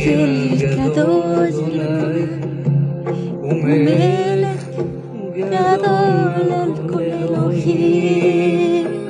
[0.00, 1.52] في الجدول
[3.42, 4.60] وملك
[5.36, 9.09] جدول الكل خير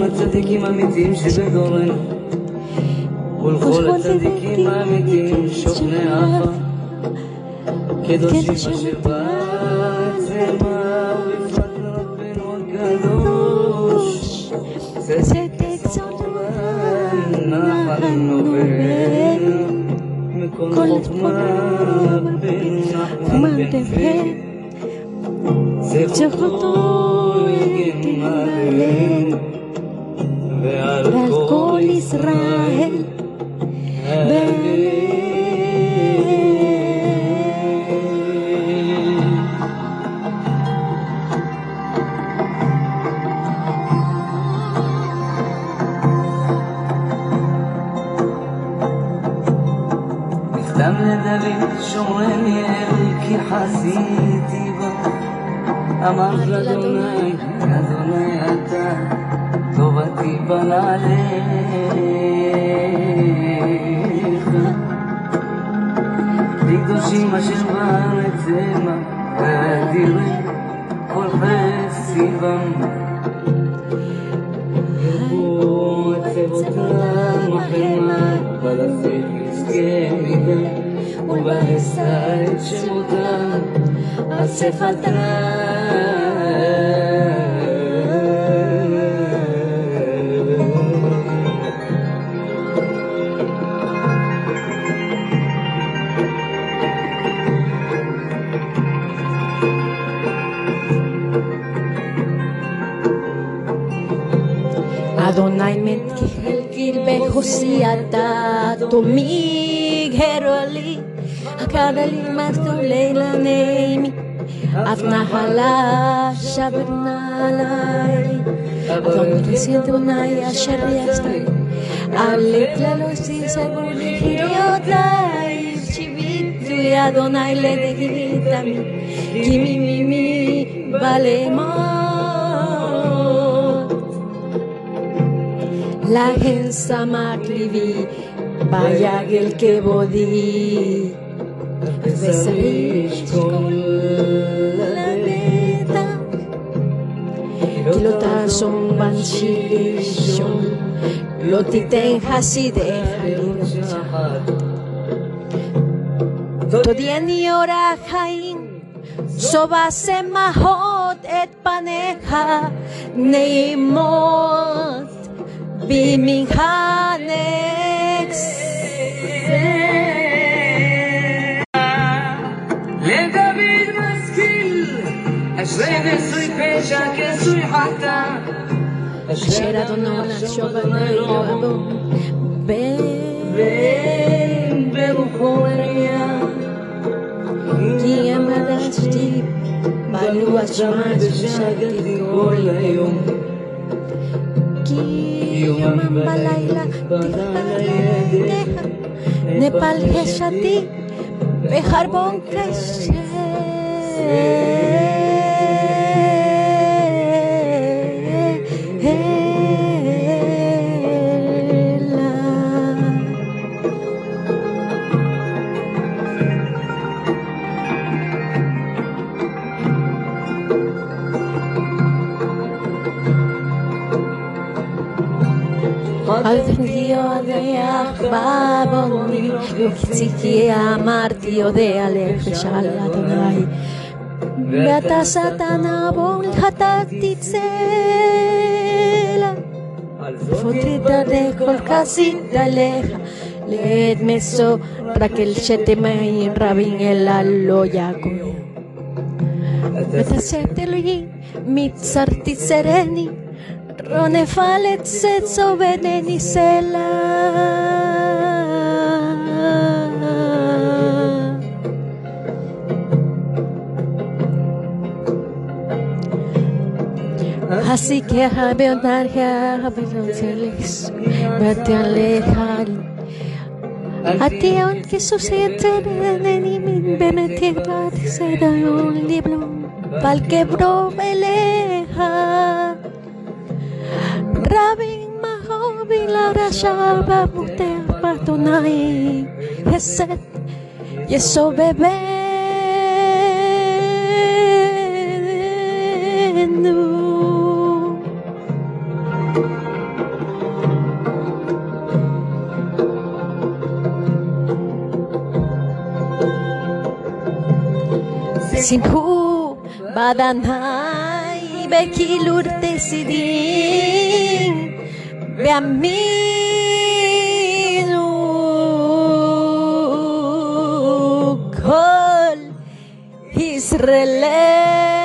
[0.00, 1.96] والخونة تصدقي ما بتمشي بدورنا
[3.40, 6.52] والخونة تصدقي ما بتمشي بنعرفها
[8.08, 14.12] كده شيفة شباك زي ما وفات ربنا وكادوش
[15.20, 22.84] ستك صعبان نحن بين كل ما بين
[23.32, 24.50] ما بين
[25.90, 27.90] Se fotó el que
[32.24, 33.04] راهل
[51.94, 57.32] شغلني الكي حسيتي بقى أمر دوني
[57.68, 59.29] دوني أتاك
[59.69, 61.35] אמרת לאדוני אדוני אתה טובתי בנעליך
[66.67, 68.97] לקדושים אשר בארץ המה
[69.39, 70.45] ואדירים
[71.13, 72.71] כל חסיבם
[75.01, 80.65] ירבו עצבותם החמה בלסת יזכה מדם
[81.29, 83.59] ובהסע את שמותם
[84.29, 86.18] אספתם
[107.42, 111.00] si ha dato mig ero lì
[111.62, 112.22] a cara lì
[113.44, 114.12] neimi
[114.92, 115.74] afna hala
[116.52, 117.18] shabna
[117.58, 118.30] lai
[118.94, 121.44] avon tu siento na ya sharia stai
[122.26, 125.04] alle claro si se vuole hiriota
[125.48, 125.70] y
[126.94, 128.76] Adonai le dijitami,
[129.34, 132.09] mi mi mi, vale más.
[136.14, 137.90] lahen samaklivi,
[138.70, 140.30] bayagel kebodi.
[142.20, 144.44] Besalish kolaleta,
[147.92, 150.62] kilotason banshilishon,
[151.50, 154.48] lotiten hasideh haligot.
[156.70, 158.58] Todieni ora jain,
[159.50, 162.44] soba se mahot et paneja,
[163.16, 165.08] neimot.
[165.89, 166.61] בימינך
[173.01, 174.97] לדוד משכיל,
[175.63, 178.23] אשרי נשוי פשע כסוי חטא.
[179.33, 181.73] אשר אדונו נפשו בני יואבו
[182.65, 183.05] בן
[184.93, 186.39] ברוחו אריה.
[187.99, 189.41] כי עמדתי
[190.11, 193.17] בלוח שמע ששקתי כל היום
[194.85, 197.81] כי יומם בלילה תפתח
[198.33, 198.69] ידיך
[199.45, 200.85] נפל השתי
[201.63, 203.13] בחרבון קשה
[226.49, 233.65] אל תפני יודח בעווני, וקציתי אמרתי יודע לך שאל אדוני.
[234.71, 237.59] ואתה שטן עוון חטאת תצא.
[240.61, 243.17] חוטרידה לכל חסידה לך
[243.67, 244.77] לעת מסו
[245.21, 248.53] רק אל שתמאין רבים אלה לא יגור
[250.11, 251.25] ותעשת אלוהים
[251.67, 253.27] מצרתי סרני
[254.08, 255.04] Rone fallet
[255.76, 256.38] bene ni
[267.90, 271.12] Así que Jabeonarja, Jabeonarja,
[271.58, 272.86] Jabeonarja,
[274.40, 279.68] a ti aunque sucede en mi benetierra, será un libro,
[280.22, 282.59] pal que bromeleja.
[286.54, 289.44] Rashar Bamuter Patonai
[289.90, 290.40] Heset
[291.28, 292.30] Yeso Bebe
[308.80, 309.76] Simhu
[310.16, 314.79] Badanai Bekilur Tesidin
[315.60, 316.40] badanai
[316.80, 317.40] bekilur tesidin
[318.00, 318.26] beaminu
[321.76, 322.60] kol
[323.56, 325.19] Israel